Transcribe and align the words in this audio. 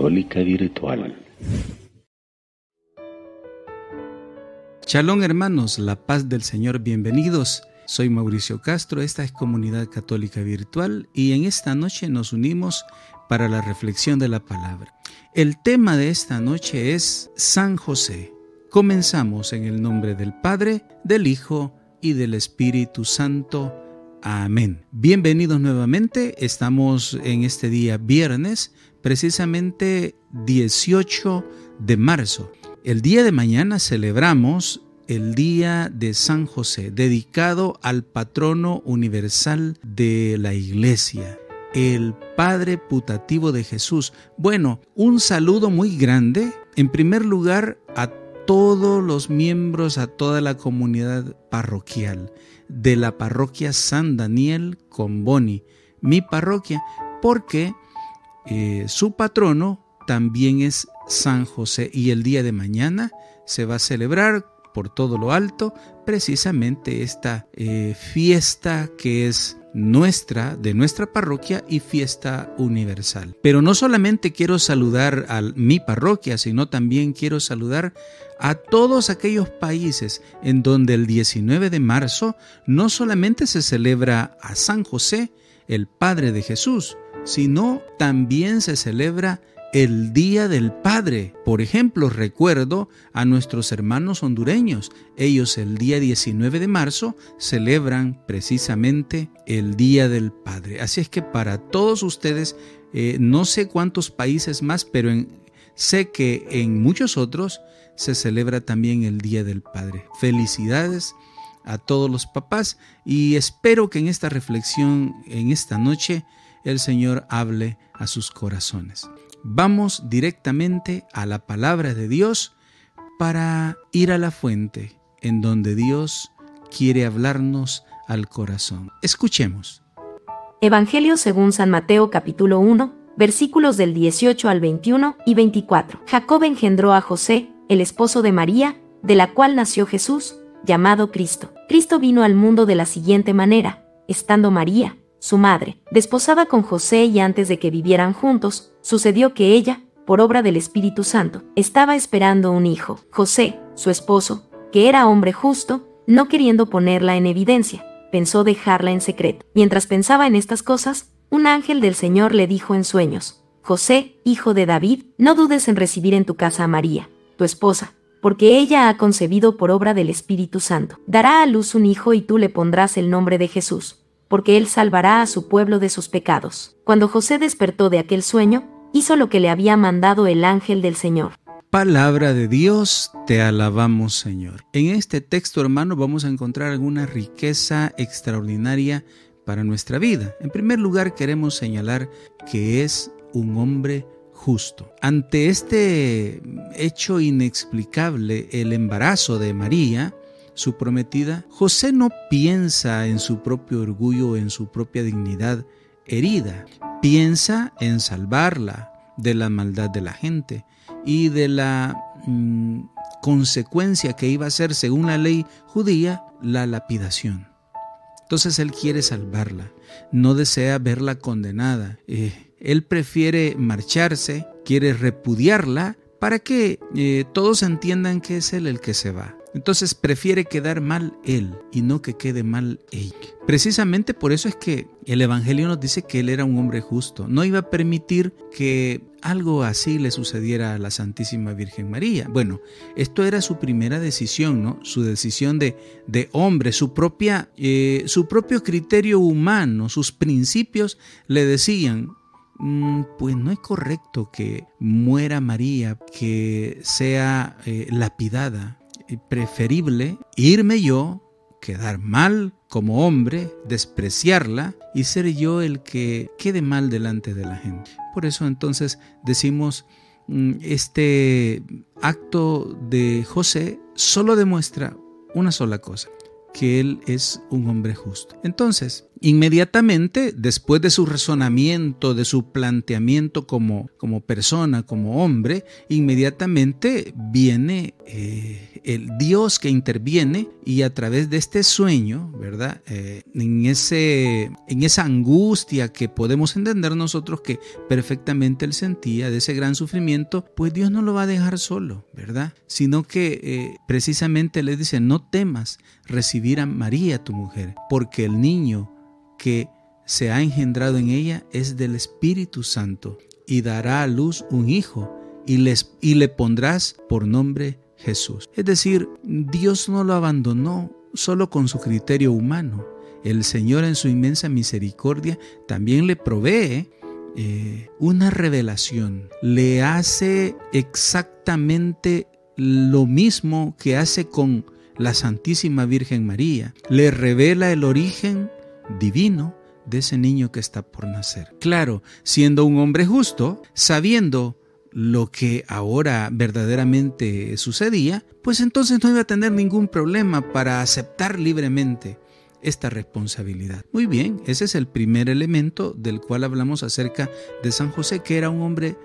Católica 0.00 0.40
Virtual. 0.40 1.14
Shalom 4.86 5.22
hermanos, 5.22 5.78
la 5.78 6.06
paz 6.06 6.26
del 6.26 6.40
Señor, 6.42 6.78
bienvenidos. 6.78 7.64
Soy 7.84 8.08
Mauricio 8.08 8.62
Castro, 8.62 9.02
esta 9.02 9.24
es 9.24 9.30
Comunidad 9.30 9.88
Católica 9.88 10.40
Virtual 10.40 11.06
y 11.12 11.32
en 11.32 11.44
esta 11.44 11.74
noche 11.74 12.08
nos 12.08 12.32
unimos 12.32 12.86
para 13.28 13.46
la 13.50 13.60
reflexión 13.60 14.18
de 14.18 14.28
la 14.28 14.40
palabra. 14.40 14.94
El 15.34 15.60
tema 15.62 15.98
de 15.98 16.08
esta 16.08 16.40
noche 16.40 16.94
es 16.94 17.30
San 17.36 17.76
José. 17.76 18.32
Comenzamos 18.70 19.52
en 19.52 19.64
el 19.64 19.82
nombre 19.82 20.14
del 20.14 20.32
Padre, 20.32 20.82
del 21.04 21.26
Hijo 21.26 21.74
y 22.00 22.14
del 22.14 22.32
Espíritu 22.32 23.04
Santo. 23.04 23.89
Amén. 24.22 24.84
Bienvenidos 24.92 25.60
nuevamente. 25.60 26.44
Estamos 26.44 27.18
en 27.24 27.44
este 27.44 27.70
día 27.70 27.96
viernes, 27.96 28.74
precisamente 29.00 30.14
18 30.44 31.44
de 31.78 31.96
marzo. 31.96 32.52
El 32.84 33.00
día 33.00 33.24
de 33.24 33.32
mañana 33.32 33.78
celebramos 33.78 34.82
el 35.06 35.34
Día 35.34 35.90
de 35.92 36.12
San 36.12 36.44
José, 36.46 36.90
dedicado 36.90 37.80
al 37.82 38.04
patrono 38.04 38.82
universal 38.84 39.78
de 39.82 40.36
la 40.38 40.52
Iglesia, 40.52 41.38
el 41.74 42.14
Padre 42.36 42.76
putativo 42.76 43.52
de 43.52 43.64
Jesús. 43.64 44.12
Bueno, 44.36 44.80
un 44.94 45.18
saludo 45.18 45.70
muy 45.70 45.96
grande, 45.96 46.52
en 46.76 46.90
primer 46.90 47.24
lugar, 47.24 47.78
a 47.96 48.12
todos 48.46 49.02
los 49.02 49.30
miembros, 49.30 49.98
a 49.98 50.06
toda 50.06 50.40
la 50.40 50.56
comunidad 50.56 51.36
parroquial 51.50 52.32
de 52.68 52.96
la 52.96 53.18
parroquia 53.18 53.72
San 53.72 54.16
Daniel 54.16 54.78
con 54.88 55.24
Boni, 55.24 55.64
mi 56.00 56.22
parroquia, 56.22 56.82
porque 57.20 57.74
eh, 58.46 58.84
su 58.88 59.12
patrono 59.12 59.84
también 60.06 60.60
es 60.60 60.88
San 61.06 61.44
José 61.44 61.90
y 61.92 62.10
el 62.10 62.22
día 62.22 62.42
de 62.42 62.52
mañana 62.52 63.10
se 63.44 63.64
va 63.64 63.76
a 63.76 63.80
celebrar 63.80 64.46
por 64.72 64.88
todo 64.88 65.18
lo 65.18 65.32
alto 65.32 65.74
precisamente 66.06 67.02
esta 67.02 67.48
eh, 67.52 67.94
fiesta 67.94 68.88
que 68.96 69.28
es 69.28 69.59
nuestra, 69.72 70.56
de 70.56 70.74
nuestra 70.74 71.12
parroquia 71.12 71.64
y 71.68 71.80
fiesta 71.80 72.52
universal. 72.58 73.36
Pero 73.42 73.62
no 73.62 73.74
solamente 73.74 74.32
quiero 74.32 74.58
saludar 74.58 75.26
a 75.28 75.42
mi 75.42 75.80
parroquia, 75.80 76.38
sino 76.38 76.68
también 76.68 77.12
quiero 77.12 77.40
saludar 77.40 77.94
a 78.38 78.54
todos 78.54 79.10
aquellos 79.10 79.48
países 79.48 80.22
en 80.42 80.62
donde 80.62 80.94
el 80.94 81.06
19 81.06 81.70
de 81.70 81.80
marzo 81.80 82.36
no 82.66 82.88
solamente 82.88 83.46
se 83.46 83.62
celebra 83.62 84.36
a 84.40 84.54
San 84.54 84.84
José, 84.84 85.32
el 85.68 85.86
Padre 85.86 86.32
de 86.32 86.42
Jesús, 86.42 86.96
sino 87.24 87.82
también 87.98 88.60
se 88.60 88.76
celebra 88.76 89.40
el 89.72 90.12
Día 90.12 90.48
del 90.48 90.72
Padre. 90.72 91.34
Por 91.44 91.60
ejemplo, 91.60 92.10
recuerdo 92.10 92.88
a 93.12 93.24
nuestros 93.24 93.70
hermanos 93.72 94.22
hondureños. 94.22 94.90
Ellos 95.16 95.58
el 95.58 95.78
día 95.78 96.00
19 96.00 96.58
de 96.58 96.68
marzo 96.68 97.16
celebran 97.38 98.24
precisamente 98.26 99.30
el 99.46 99.76
Día 99.76 100.08
del 100.08 100.32
Padre. 100.32 100.80
Así 100.80 101.00
es 101.00 101.08
que 101.08 101.22
para 101.22 101.58
todos 101.58 102.02
ustedes, 102.02 102.56
eh, 102.92 103.18
no 103.20 103.44
sé 103.44 103.68
cuántos 103.68 104.10
países 104.10 104.62
más, 104.62 104.84
pero 104.84 105.10
sé 105.74 106.10
que 106.10 106.46
en 106.50 106.82
muchos 106.82 107.16
otros 107.16 107.60
se 107.96 108.14
celebra 108.14 108.60
también 108.60 109.04
el 109.04 109.18
Día 109.18 109.44
del 109.44 109.62
Padre. 109.62 110.04
Felicidades 110.20 111.14
a 111.64 111.78
todos 111.78 112.10
los 112.10 112.26
papás 112.26 112.78
y 113.04 113.36
espero 113.36 113.90
que 113.90 114.00
en 114.00 114.08
esta 114.08 114.28
reflexión, 114.28 115.14
en 115.26 115.52
esta 115.52 115.78
noche, 115.78 116.24
el 116.64 116.80
Señor 116.80 117.26
hable 117.28 117.78
a 117.92 118.06
sus 118.06 118.30
corazones 118.30 119.08
vamos 119.42 120.08
directamente 120.08 121.04
a 121.12 121.26
la 121.26 121.46
palabra 121.46 121.94
de 121.94 122.08
Dios 122.08 122.56
para 123.18 123.76
ir 123.92 124.12
a 124.12 124.18
la 124.18 124.30
fuente 124.30 124.98
en 125.20 125.40
donde 125.40 125.74
Dios 125.74 126.32
quiere 126.76 127.04
hablarnos 127.04 127.84
al 128.06 128.28
corazón. 128.28 128.90
Escuchemos. 129.02 129.82
Evangelio 130.60 131.16
según 131.16 131.52
San 131.52 131.70
Mateo 131.70 132.10
capítulo 132.10 132.60
1, 132.60 132.94
versículos 133.16 133.76
del 133.76 133.94
18 133.94 134.48
al 134.48 134.60
21 134.60 135.16
y 135.26 135.34
24. 135.34 136.00
Jacob 136.06 136.42
engendró 136.44 136.92
a 136.92 137.00
José, 137.00 137.50
el 137.68 137.80
esposo 137.80 138.22
de 138.22 138.32
María, 138.32 138.76
de 139.02 139.14
la 139.14 139.32
cual 139.32 139.56
nació 139.56 139.86
Jesús, 139.86 140.36
llamado 140.64 141.10
Cristo. 141.10 141.52
Cristo 141.68 141.98
vino 141.98 142.22
al 142.22 142.34
mundo 142.34 142.66
de 142.66 142.74
la 142.74 142.86
siguiente 142.86 143.32
manera, 143.32 143.86
estando 144.08 144.50
María, 144.50 144.96
su 145.20 145.36
madre, 145.36 145.76
desposada 145.90 146.46
con 146.46 146.62
José 146.62 147.04
y 147.04 147.20
antes 147.20 147.46
de 147.48 147.58
que 147.58 147.70
vivieran 147.70 148.14
juntos, 148.14 148.72
sucedió 148.80 149.34
que 149.34 149.52
ella, 149.52 149.82
por 150.06 150.20
obra 150.20 150.42
del 150.42 150.56
Espíritu 150.56 151.04
Santo, 151.04 151.42
estaba 151.54 151.94
esperando 151.94 152.50
un 152.50 152.66
hijo. 152.66 152.98
José, 153.10 153.60
su 153.74 153.90
esposo, 153.90 154.50
que 154.72 154.88
era 154.88 155.06
hombre 155.06 155.32
justo, 155.32 155.86
no 156.06 156.26
queriendo 156.26 156.70
ponerla 156.70 157.16
en 157.16 157.26
evidencia, 157.26 157.84
pensó 158.10 158.44
dejarla 158.44 158.92
en 158.92 159.02
secreto. 159.02 159.44
Mientras 159.54 159.86
pensaba 159.86 160.26
en 160.26 160.34
estas 160.34 160.62
cosas, 160.62 161.10
un 161.28 161.46
ángel 161.46 161.80
del 161.80 161.94
Señor 161.94 162.34
le 162.34 162.46
dijo 162.46 162.74
en 162.74 162.84
sueños, 162.84 163.44
José, 163.62 164.16
hijo 164.24 164.54
de 164.54 164.64
David, 164.64 165.04
no 165.18 165.34
dudes 165.34 165.68
en 165.68 165.76
recibir 165.76 166.14
en 166.14 166.24
tu 166.24 166.34
casa 166.34 166.64
a 166.64 166.66
María, 166.66 167.10
tu 167.36 167.44
esposa, 167.44 167.92
porque 168.22 168.58
ella 168.58 168.88
ha 168.88 168.96
concebido 168.96 169.58
por 169.58 169.70
obra 169.70 169.92
del 169.92 170.08
Espíritu 170.08 170.60
Santo. 170.60 170.98
Dará 171.06 171.42
a 171.42 171.46
luz 171.46 171.74
un 171.74 171.84
hijo 171.84 172.14
y 172.14 172.22
tú 172.22 172.38
le 172.38 172.48
pondrás 172.48 172.96
el 172.96 173.10
nombre 173.10 173.36
de 173.36 173.48
Jesús 173.48 173.99
porque 174.30 174.56
él 174.56 174.68
salvará 174.68 175.20
a 175.20 175.26
su 175.26 175.48
pueblo 175.48 175.80
de 175.80 175.90
sus 175.90 176.08
pecados. 176.08 176.76
Cuando 176.84 177.08
José 177.08 177.38
despertó 177.38 177.90
de 177.90 177.98
aquel 177.98 178.22
sueño, 178.22 178.70
hizo 178.92 179.16
lo 179.16 179.28
que 179.28 179.40
le 179.40 179.50
había 179.50 179.76
mandado 179.76 180.28
el 180.28 180.44
ángel 180.44 180.82
del 180.82 180.94
Señor. 180.94 181.32
Palabra 181.68 182.32
de 182.32 182.46
Dios, 182.46 183.10
te 183.26 183.42
alabamos 183.42 184.14
Señor. 184.14 184.64
En 184.72 184.86
este 184.86 185.20
texto 185.20 185.60
hermano 185.60 185.96
vamos 185.96 186.24
a 186.24 186.28
encontrar 186.28 186.70
alguna 186.70 187.06
riqueza 187.06 187.92
extraordinaria 187.98 189.04
para 189.44 189.64
nuestra 189.64 189.98
vida. 189.98 190.36
En 190.40 190.50
primer 190.50 190.78
lugar 190.78 191.14
queremos 191.16 191.56
señalar 191.56 192.08
que 192.50 192.84
es 192.84 193.10
un 193.32 193.56
hombre 193.56 194.06
justo. 194.32 194.92
Ante 195.00 195.48
este 195.48 196.40
hecho 196.76 197.18
inexplicable, 197.18 198.48
el 198.52 198.72
embarazo 198.72 199.40
de 199.40 199.54
María, 199.54 200.14
su 200.54 200.76
prometida, 200.76 201.44
José 201.50 201.92
no 201.92 202.10
piensa 202.28 203.06
en 203.06 203.18
su 203.18 203.42
propio 203.42 203.80
orgullo, 203.80 204.36
en 204.36 204.50
su 204.50 204.70
propia 204.70 205.02
dignidad 205.02 205.64
herida, 206.06 206.66
piensa 207.00 207.72
en 207.80 208.00
salvarla 208.00 208.92
de 209.16 209.34
la 209.34 209.48
maldad 209.48 209.90
de 209.90 210.00
la 210.00 210.12
gente 210.12 210.64
y 211.04 211.28
de 211.28 211.48
la 211.48 211.96
mm, 212.26 212.82
consecuencia 213.22 214.14
que 214.14 214.28
iba 214.28 214.46
a 214.46 214.50
ser, 214.50 214.74
según 214.74 215.06
la 215.06 215.18
ley 215.18 215.46
judía, 215.66 216.24
la 216.42 216.66
lapidación. 216.66 217.48
Entonces 218.22 218.58
él 218.58 218.72
quiere 218.72 219.02
salvarla, 219.02 219.72
no 220.12 220.34
desea 220.34 220.78
verla 220.78 221.16
condenada. 221.16 221.98
Eh, 222.06 222.54
él 222.60 222.84
prefiere 222.84 223.56
marcharse, 223.58 224.46
quiere 224.64 224.92
repudiarla 224.92 225.96
para 226.20 226.38
que 226.38 226.78
eh, 226.94 227.24
todos 227.32 227.62
entiendan 227.62 228.20
que 228.20 228.36
es 228.36 228.52
él 228.52 228.66
el 228.66 228.80
que 228.80 228.94
se 228.94 229.10
va. 229.10 229.34
Entonces 229.52 229.94
prefiere 229.94 230.44
quedar 230.44 230.80
mal 230.80 231.14
él 231.24 231.56
y 231.72 231.82
no 231.82 232.02
que 232.02 232.14
quede 232.14 232.44
mal 232.44 232.80
ella. 232.92 233.14
Precisamente 233.46 234.14
por 234.14 234.32
eso 234.32 234.48
es 234.48 234.54
que 234.54 234.86
el 235.06 235.20
Evangelio 235.22 235.66
nos 235.66 235.80
dice 235.80 236.02
que 236.02 236.20
él 236.20 236.28
era 236.28 236.44
un 236.44 236.56
hombre 236.56 236.80
justo. 236.80 237.26
No 237.26 237.44
iba 237.44 237.58
a 237.58 237.70
permitir 237.70 238.32
que 238.56 239.00
algo 239.22 239.64
así 239.64 239.98
le 239.98 240.12
sucediera 240.12 240.74
a 240.74 240.78
la 240.78 240.90
Santísima 240.90 241.52
Virgen 241.52 241.90
María. 241.90 242.28
Bueno, 242.30 242.60
esto 242.96 243.24
era 243.24 243.40
su 243.40 243.58
primera 243.58 243.98
decisión, 243.98 244.62
¿no? 244.62 244.78
Su 244.82 245.02
decisión 245.02 245.58
de, 245.58 245.76
de 246.06 246.28
hombre, 246.32 246.72
su, 246.72 246.94
propia, 246.94 247.50
eh, 247.56 248.04
su 248.06 248.28
propio 248.28 248.62
criterio 248.62 249.18
humano, 249.18 249.88
sus 249.88 250.12
principios 250.12 250.96
le 251.26 251.44
decían, 251.44 252.10
mm, 252.58 253.02
pues 253.18 253.36
no 253.36 253.50
es 253.50 253.58
correcto 253.58 254.30
que 254.32 254.64
muera 254.78 255.40
María, 255.40 255.98
que 256.16 256.78
sea 256.82 257.56
eh, 257.66 257.88
lapidada 257.90 258.79
preferible 259.18 260.18
irme 260.36 260.80
yo, 260.80 261.22
quedar 261.60 261.98
mal 261.98 262.54
como 262.68 263.06
hombre, 263.06 263.52
despreciarla 263.66 264.74
y 264.94 265.04
ser 265.04 265.34
yo 265.34 265.60
el 265.60 265.82
que 265.82 266.30
quede 266.38 266.62
mal 266.62 266.90
delante 266.90 267.34
de 267.34 267.44
la 267.44 267.56
gente. 267.56 267.90
Por 268.14 268.26
eso 268.26 268.46
entonces 268.46 268.98
decimos, 269.24 269.86
mm, 270.28 270.52
este 270.62 271.62
acto 272.00 272.78
de 272.88 273.24
José 273.24 273.80
solo 273.94 274.36
demuestra 274.36 274.96
una 275.34 275.52
sola 275.52 275.78
cosa, 275.78 276.08
que 276.54 276.80
él 276.80 277.00
es 277.06 277.42
un 277.50 277.68
hombre 277.68 277.94
justo. 277.94 278.36
Entonces, 278.42 279.09
Inmediatamente, 279.22 280.32
después 280.34 280.80
de 280.80 280.88
su 280.88 281.04
razonamiento, 281.04 282.14
de 282.14 282.24
su 282.24 282.52
planteamiento 282.52 283.46
como, 283.46 283.90
como 283.98 284.22
persona, 284.22 284.84
como 284.84 285.22
hombre, 285.22 285.66
inmediatamente 285.90 287.12
viene 287.14 287.94
eh, 288.06 288.80
el 288.82 289.18
Dios 289.18 289.58
que 289.58 289.68
interviene 289.68 290.48
y 290.64 290.82
a 290.82 290.94
través 290.94 291.28
de 291.28 291.36
este 291.36 291.62
sueño, 291.64 292.32
¿verdad? 292.38 292.80
Eh, 292.86 293.22
en, 293.34 293.66
ese, 293.66 294.50
en 294.68 294.82
esa 294.82 295.04
angustia 295.04 295.88
que 295.88 296.08
podemos 296.08 296.56
entender 296.56 296.96
nosotros 296.96 297.42
que 297.42 297.58
perfectamente 297.90 298.64
él 298.64 298.72
sentía 298.72 299.30
de 299.30 299.36
ese 299.36 299.52
gran 299.52 299.74
sufrimiento, 299.74 300.46
pues 300.56 300.72
Dios 300.72 300.90
no 300.90 301.02
lo 301.02 301.12
va 301.12 301.22
a 301.22 301.26
dejar 301.26 301.58
solo, 301.58 302.06
¿verdad? 302.14 302.54
Sino 302.66 303.02
que 303.02 303.40
eh, 303.42 303.76
precisamente 303.86 304.62
le 304.62 304.78
dice, 304.78 304.98
no 304.98 305.20
temas 305.28 305.78
recibir 306.06 306.58
a 306.60 306.64
María, 306.64 307.22
tu 307.22 307.34
mujer, 307.34 307.74
porque 307.90 308.24
el 308.24 308.40
niño 308.40 308.90
que 309.40 309.68
se 310.04 310.30
ha 310.30 310.42
engendrado 310.42 310.98
en 310.98 311.08
ella 311.08 311.44
es 311.50 311.76
del 311.76 311.94
Espíritu 311.94 312.62
Santo 312.62 313.18
y 313.46 313.62
dará 313.62 314.02
a 314.02 314.06
luz 314.06 314.44
un 314.50 314.68
hijo 314.68 315.16
y, 315.46 315.56
les, 315.56 315.96
y 316.00 316.14
le 316.14 316.28
pondrás 316.28 316.96
por 317.08 317.26
nombre 317.26 317.80
Jesús. 317.96 318.50
Es 318.54 318.66
decir, 318.66 319.08
Dios 319.24 319.88
no 319.88 320.04
lo 320.04 320.12
abandonó 320.12 320.92
solo 321.14 321.48
con 321.48 321.68
su 321.68 321.78
criterio 321.78 322.32
humano. 322.32 322.86
El 323.24 323.44
Señor 323.44 323.84
en 323.84 323.94
su 323.94 324.08
inmensa 324.08 324.48
misericordia 324.48 325.38
también 325.66 326.06
le 326.06 326.16
provee 326.16 326.90
eh, 327.36 327.88
una 327.98 328.30
revelación. 328.30 329.30
Le 329.42 329.82
hace 329.82 330.54
exactamente 330.72 332.26
lo 332.56 333.06
mismo 333.06 333.74
que 333.78 333.96
hace 333.96 334.28
con 334.28 334.66
la 334.98 335.14
Santísima 335.14 335.86
Virgen 335.86 336.26
María. 336.26 336.74
Le 336.90 337.10
revela 337.10 337.72
el 337.72 337.84
origen 337.84 338.50
divino 338.98 339.54
de 339.86 339.98
ese 339.98 340.18
niño 340.18 340.52
que 340.52 340.60
está 340.60 340.82
por 340.82 341.06
nacer. 341.06 341.54
Claro, 341.60 342.02
siendo 342.22 342.64
un 342.64 342.78
hombre 342.78 343.06
justo, 343.06 343.62
sabiendo 343.74 344.56
lo 344.92 345.30
que 345.30 345.64
ahora 345.68 346.28
verdaderamente 346.32 347.56
sucedía, 347.56 348.24
pues 348.42 348.60
entonces 348.60 349.02
no 349.02 349.10
iba 349.10 349.20
a 349.20 349.26
tener 349.26 349.52
ningún 349.52 349.88
problema 349.88 350.52
para 350.52 350.82
aceptar 350.82 351.38
libremente 351.38 352.18
esta 352.62 352.90
responsabilidad. 352.90 353.84
Muy 353.92 354.06
bien, 354.06 354.42
ese 354.46 354.64
es 354.64 354.74
el 354.74 354.86
primer 354.86 355.28
elemento 355.28 355.94
del 355.96 356.20
cual 356.20 356.44
hablamos 356.44 356.82
acerca 356.82 357.30
de 357.62 357.72
San 357.72 357.90
José, 357.90 358.20
que 358.20 358.36
era 358.36 358.50
un 358.50 358.62
hombre 358.62 358.96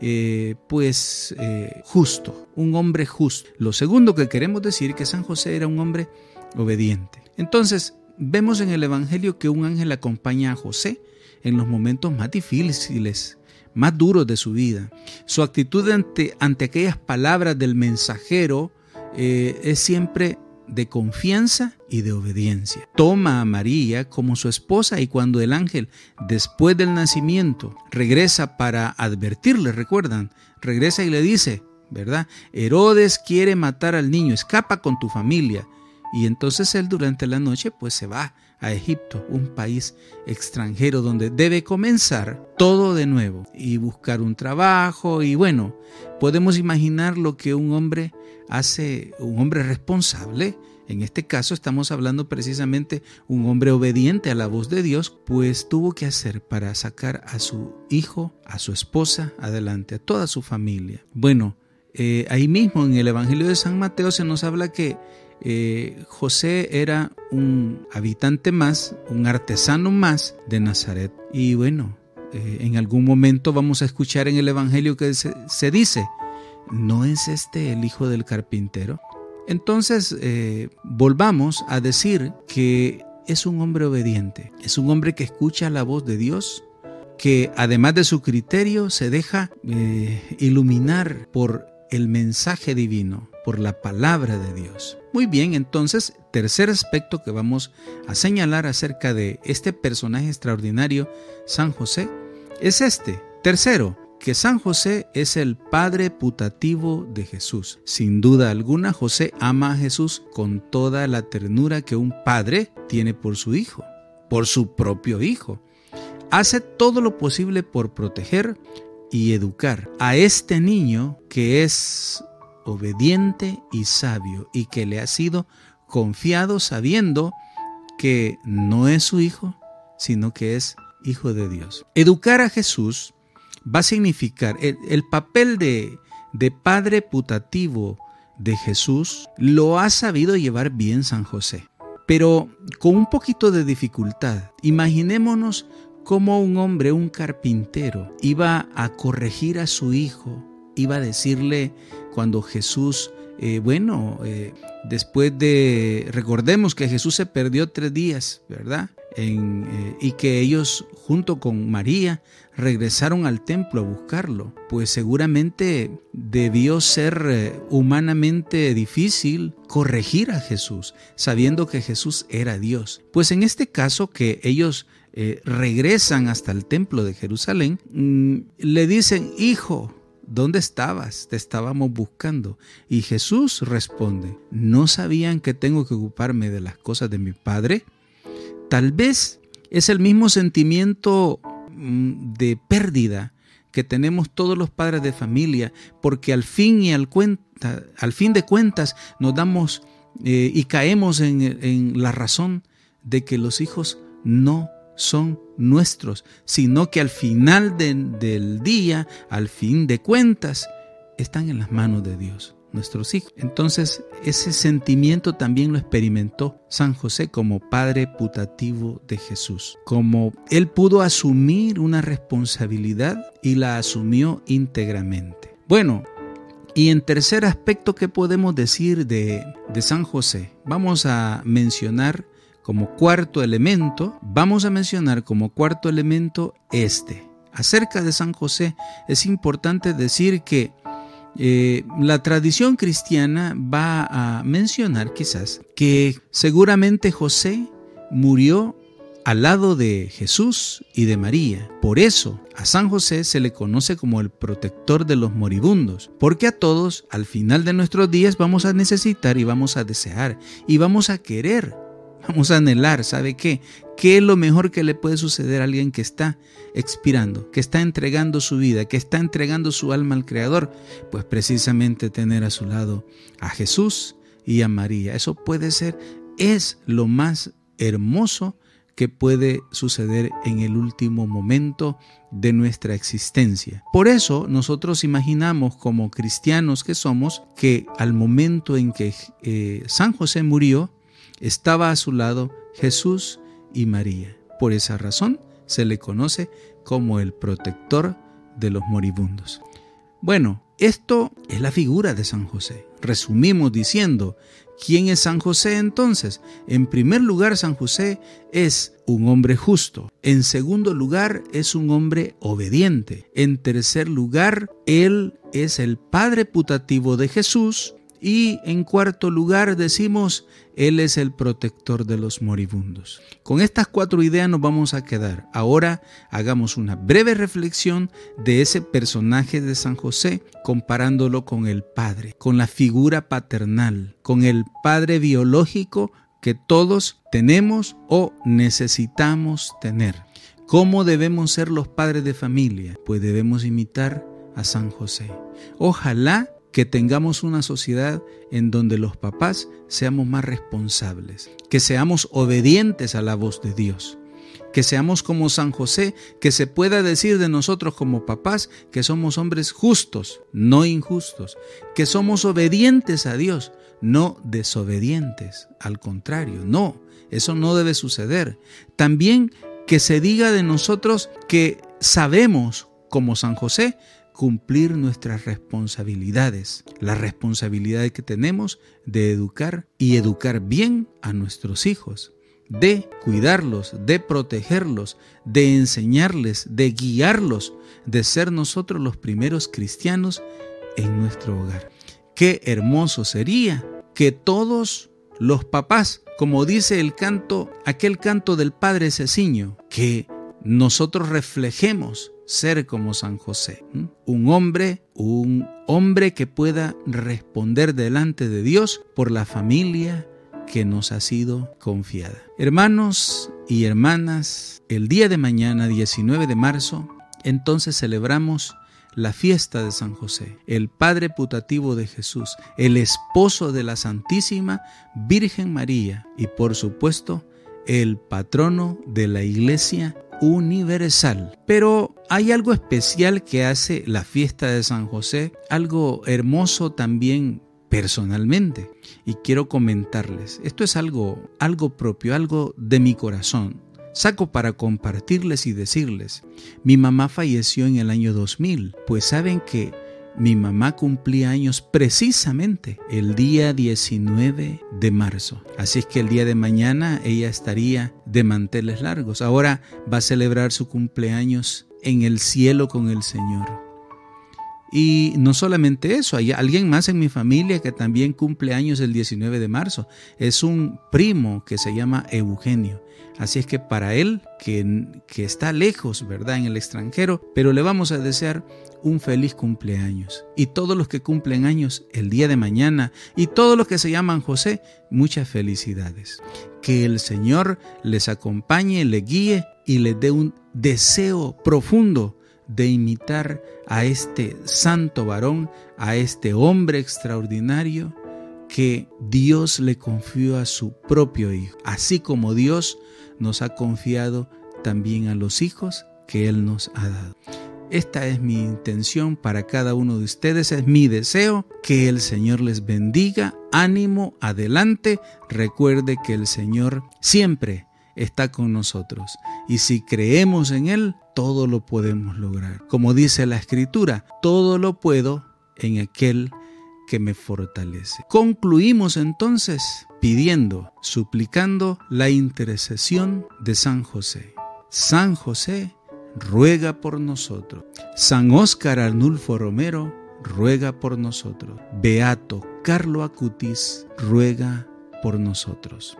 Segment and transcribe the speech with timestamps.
[0.00, 3.50] eh, pues eh, justo, un hombre justo.
[3.58, 6.08] Lo segundo que queremos decir que San José era un hombre
[6.56, 7.22] obediente.
[7.36, 11.00] Entonces, vemos en el Evangelio que un ángel acompaña a José
[11.42, 13.38] en los momentos más difíciles,
[13.74, 14.90] más duros de su vida.
[15.26, 18.72] Su actitud ante, ante aquellas palabras del mensajero
[19.16, 22.88] eh, es siempre de confianza y de obediencia.
[22.96, 25.88] Toma a María como su esposa y cuando el ángel,
[26.26, 32.26] después del nacimiento, regresa para advertirle, recuerdan, regresa y le dice, ¿verdad?
[32.52, 35.66] Herodes quiere matar al niño, escapa con tu familia.
[36.14, 39.96] Y entonces él durante la noche pues se va a Egipto, un país
[40.26, 45.76] extranjero donde debe comenzar todo de nuevo y buscar un trabajo y bueno,
[46.20, 48.12] podemos imaginar lo que un hombre
[48.48, 50.56] hace, un hombre responsable,
[50.86, 55.68] en este caso estamos hablando precisamente un hombre obediente a la voz de Dios, pues
[55.68, 60.42] tuvo que hacer para sacar a su hijo, a su esposa adelante, a toda su
[60.42, 61.04] familia.
[61.12, 61.56] Bueno,
[61.94, 64.96] eh, ahí mismo en el Evangelio de San Mateo se nos habla que
[65.44, 71.12] eh, José era un habitante más, un artesano más de Nazaret.
[71.32, 71.98] Y bueno,
[72.32, 76.08] eh, en algún momento vamos a escuchar en el Evangelio que se, dice,
[76.70, 79.00] ¿no es este el hijo del carpintero?
[79.46, 85.68] Entonces, eh, volvamos a decir que es un hombre obediente, es un hombre que escucha
[85.68, 86.64] la voz de Dios,
[87.18, 89.50] que además de su criterio se deja
[90.38, 94.98] iluminar por el mensaje divino, por la palabra de Dios.
[95.14, 97.70] Muy bien, entonces, tercer aspecto que vamos
[98.08, 101.08] a señalar acerca de este personaje extraordinario,
[101.46, 102.10] San José,
[102.60, 103.22] es este.
[103.40, 107.78] Tercero, que San José es el padre putativo de Jesús.
[107.84, 113.14] Sin duda alguna, José ama a Jesús con toda la ternura que un padre tiene
[113.14, 113.84] por su hijo,
[114.28, 115.62] por su propio hijo.
[116.32, 118.58] Hace todo lo posible por proteger
[119.12, 122.24] y educar a este niño que es
[122.64, 125.46] obediente y sabio y que le ha sido
[125.86, 127.32] confiado sabiendo
[127.98, 129.54] que no es su hijo,
[129.98, 131.86] sino que es hijo de Dios.
[131.94, 133.14] Educar a Jesús
[133.64, 135.98] va a significar el, papel de,
[136.32, 137.98] de padre putativo
[138.38, 141.68] de Jesús, lo ha sabido llevar bien San José,
[142.06, 144.50] pero con un poquito de dificultad.
[144.62, 145.66] Imaginémonos
[146.04, 150.44] cómo un hombre, un carpintero, iba a corregir a su hijo,
[150.76, 151.72] iba a decirle
[152.14, 154.54] cuando Jesús, eh, bueno, eh,
[154.88, 158.90] después de, recordemos que Jesús se perdió tres días, ¿verdad?
[159.16, 162.22] Eh, y que ellos junto con María
[162.56, 171.66] regresaron al templo a buscarlo, pues seguramente debió ser humanamente difícil corregir a Jesús, sabiendo
[171.66, 173.02] que Jesús era Dios.
[173.12, 174.86] Pues en este caso que ellos
[175.44, 179.93] regresan hasta el templo de Jerusalén, mm, le dicen, hijo,
[180.26, 181.28] ¿Dónde estabas?
[181.28, 182.58] Te estábamos buscando.
[182.88, 187.84] Y Jesús responde, ¿no sabían que tengo que ocuparme de las cosas de mi Padre?
[188.70, 189.40] Tal vez
[189.70, 191.40] es el mismo sentimiento
[191.70, 193.32] mm, de pérdida
[193.70, 198.32] que tenemos todos los padres de familia, porque al fin y al, cuenta, al fin
[198.32, 199.82] de cuentas nos damos
[200.24, 202.62] eh, y caemos en, en la razón
[203.02, 209.86] de que los hijos no son nuestros, sino que al final del día, al fin
[209.86, 210.68] de cuentas,
[211.18, 212.54] están en las manos de Dios.
[212.72, 213.32] nuestros hijos.
[213.36, 220.66] Entonces, ese sentimiento también lo experimentó San José como padre putativo de Jesús, como él
[220.66, 225.54] pudo asumir una responsabilidad y la asumió íntegramente.
[225.68, 226.02] Bueno,
[226.74, 230.50] y en tercer aspecto, ¿qué podemos decir de, de San José?
[230.64, 232.26] Vamos a mencionar
[232.64, 237.28] como cuarto elemento, vamos a mencionar como cuarto elemento este.
[237.52, 238.74] Acerca de San José
[239.06, 240.72] es importante decir que
[241.36, 247.68] eh, la tradición cristiana va a mencionar quizás que seguramente José
[248.10, 248.76] murió
[249.26, 251.68] al lado de Jesús y de María.
[251.82, 256.46] Por eso a San José se le conoce como el protector de los moribundos, porque
[256.46, 260.78] a todos al final de nuestros días vamos a necesitar y vamos a desear y
[260.78, 261.83] vamos a querer
[262.28, 263.60] Vamos a anhelar, ¿sabe qué?
[263.96, 266.38] ¿Qué es lo mejor que le puede suceder a alguien que está
[266.74, 270.72] expirando, que está entregando su vida, que está entregando su alma al Creador?
[271.10, 273.06] Pues precisamente tener a su lado
[273.40, 275.14] a Jesús y a María.
[275.14, 275.98] Eso puede ser,
[276.38, 278.56] es lo más hermoso
[278.94, 281.98] que puede suceder en el último momento
[282.30, 283.84] de nuestra existencia.
[283.92, 289.12] Por eso nosotros imaginamos como cristianos que somos que al momento en que
[289.42, 290.92] eh, San José murió,
[291.40, 293.40] estaba a su lado Jesús
[293.72, 294.36] y María.
[294.58, 296.50] Por esa razón se le conoce
[296.84, 298.16] como el protector
[298.56, 299.60] de los moribundos.
[300.20, 302.86] Bueno, esto es la figura de San José.
[303.00, 304.36] Resumimos diciendo,
[304.84, 306.40] ¿quién es San José entonces?
[306.66, 308.20] En primer lugar, San José
[308.52, 310.10] es un hombre justo.
[310.22, 313.30] En segundo lugar, es un hombre obediente.
[313.34, 320.46] En tercer lugar, él es el padre putativo de Jesús y en cuarto lugar decimos,
[320.76, 323.20] Él es el protector de los moribundos.
[323.42, 325.46] Con estas cuatro ideas nos vamos a quedar.
[325.52, 326.00] Ahora
[326.30, 328.10] hagamos una breve reflexión
[328.42, 334.42] de ese personaje de San José, comparándolo con el Padre, con la figura paternal, con
[334.42, 340.14] el Padre biológico que todos tenemos o necesitamos tener.
[340.66, 342.98] ¿Cómo debemos ser los padres de familia?
[343.04, 344.26] Pues debemos imitar
[344.56, 345.30] a San José.
[345.76, 353.14] Ojalá que tengamos una sociedad en donde los papás seamos más responsables, que seamos obedientes
[353.14, 354.18] a la voz de Dios,
[354.72, 359.38] que seamos como San José, que se pueda decir de nosotros como papás que somos
[359.38, 361.56] hombres justos, no injustos,
[361.94, 367.00] que somos obedientes a Dios, no desobedientes, al contrario, no,
[367.30, 368.58] eso no debe suceder.
[368.96, 369.52] También
[369.86, 373.96] que se diga de nosotros que sabemos, como San José,
[374.34, 382.32] cumplir nuestras responsabilidades, la responsabilidad que tenemos de educar y educar bien a nuestros hijos,
[382.68, 387.74] de cuidarlos, de protegerlos, de enseñarles, de guiarlos,
[388.06, 390.42] de ser nosotros los primeros cristianos
[390.96, 391.90] en nuestro hogar.
[392.34, 393.86] Qué hermoso sería
[394.16, 400.26] que todos los papás, como dice el canto, aquel canto del Padre Ceciño, que
[400.64, 403.84] nosotros reflejemos ser como San José,
[404.26, 410.26] un hombre, un hombre que pueda responder delante de Dios por la familia
[410.66, 412.42] que nos ha sido confiada.
[412.58, 417.08] Hermanos y hermanas, el día de mañana, 19 de marzo,
[417.44, 418.74] entonces celebramos
[419.14, 424.82] la fiesta de San José, el Padre putativo de Jesús, el esposo de la Santísima
[425.14, 427.46] Virgen María y por supuesto
[427.86, 431.58] el patrono de la Iglesia universal.
[431.66, 438.90] Pero hay algo especial que hace la fiesta de San José, algo hermoso también personalmente
[439.24, 440.60] y quiero comentarles.
[440.64, 443.80] Esto es algo algo propio, algo de mi corazón.
[444.12, 446.44] Saco para compartirles y decirles,
[446.84, 449.92] mi mamá falleció en el año 2000, pues saben que
[450.36, 455.62] mi mamá cumplía años precisamente el día 19 de marzo.
[455.78, 459.42] Así es que el día de mañana ella estaría de manteles largos.
[459.42, 463.83] Ahora va a celebrar su cumpleaños en el cielo con el Señor.
[464.94, 469.12] Y no solamente eso, hay alguien más en mi familia que también cumple años el
[469.12, 470.06] 19 de marzo.
[470.38, 473.04] Es un primo que se llama Eugenio.
[473.36, 476.58] Así es que para él, que, que está lejos, ¿verdad?
[476.58, 478.64] En el extranjero, pero le vamos a desear
[479.02, 480.44] un feliz cumpleaños.
[480.56, 484.12] Y todos los que cumplen años el día de mañana y todos los que se
[484.12, 486.40] llaman José, muchas felicidades.
[486.82, 493.62] Que el Señor les acompañe, le guíe y les dé un deseo profundo de imitar
[493.86, 498.14] a este santo varón, a este hombre extraordinario
[498.68, 502.98] que Dios le confió a su propio Hijo, así como Dios
[503.38, 504.48] nos ha confiado
[504.82, 507.36] también a los hijos que Él nos ha dado.
[507.90, 512.60] Esta es mi intención para cada uno de ustedes, es mi deseo que el Señor
[512.60, 515.20] les bendiga, ánimo, adelante.
[515.48, 519.36] Recuerde que el Señor siempre está con nosotros
[519.68, 522.86] y si creemos en Él, todo lo podemos lograr.
[522.88, 525.44] Como dice la Escritura, todo lo puedo
[525.76, 526.50] en aquel
[527.06, 528.24] que me fortalece.
[528.28, 534.54] Concluimos entonces pidiendo, suplicando la intercesión de San José.
[534.88, 535.94] San José,
[536.36, 537.84] ruega por nosotros.
[538.16, 541.80] San Óscar Arnulfo Romero, ruega por nosotros.
[542.00, 544.86] Beato Carlo Acutis, ruega
[545.22, 546.16] por nosotros.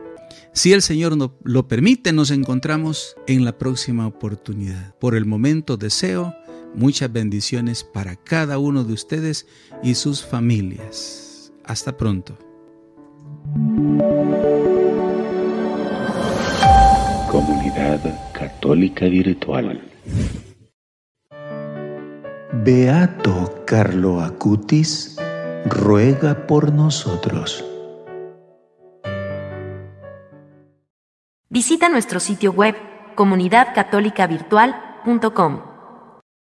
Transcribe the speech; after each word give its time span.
Si 0.53 0.73
el 0.73 0.83
Señor 0.83 1.17
lo 1.43 1.69
permite, 1.69 2.13
nos 2.13 2.31
encontramos 2.31 3.17
en 3.27 3.45
la 3.45 3.59
próxima 3.59 4.07
oportunidad. 4.07 4.95
Por 4.99 5.15
el 5.15 5.27
momento 5.27 5.77
deseo 5.77 6.35
muchas 6.75 7.13
bendiciones 7.13 7.85
para 7.85 8.17
cada 8.17 8.59
uno 8.59 8.85
de 8.85 8.93
ustedes 8.93 9.47
y 9.83 9.95
sus 9.95 10.25
familias. 10.25 11.53
Hasta 11.65 11.97
pronto. 11.97 12.39
Comunidad 17.31 18.01
Católica 18.33 19.07
Virtual. 19.07 19.83
Beato 22.65 23.65
Carlo 23.67 24.21
Acutis, 24.21 25.17
ruega 25.67 26.47
por 26.47 26.73
nosotros. 26.73 27.65
Visita 31.55 31.87
nuestro 31.89 32.19
sitio 32.19 32.51
web 32.51 32.75
comunidadcatolicavirtual.com. 33.15 35.74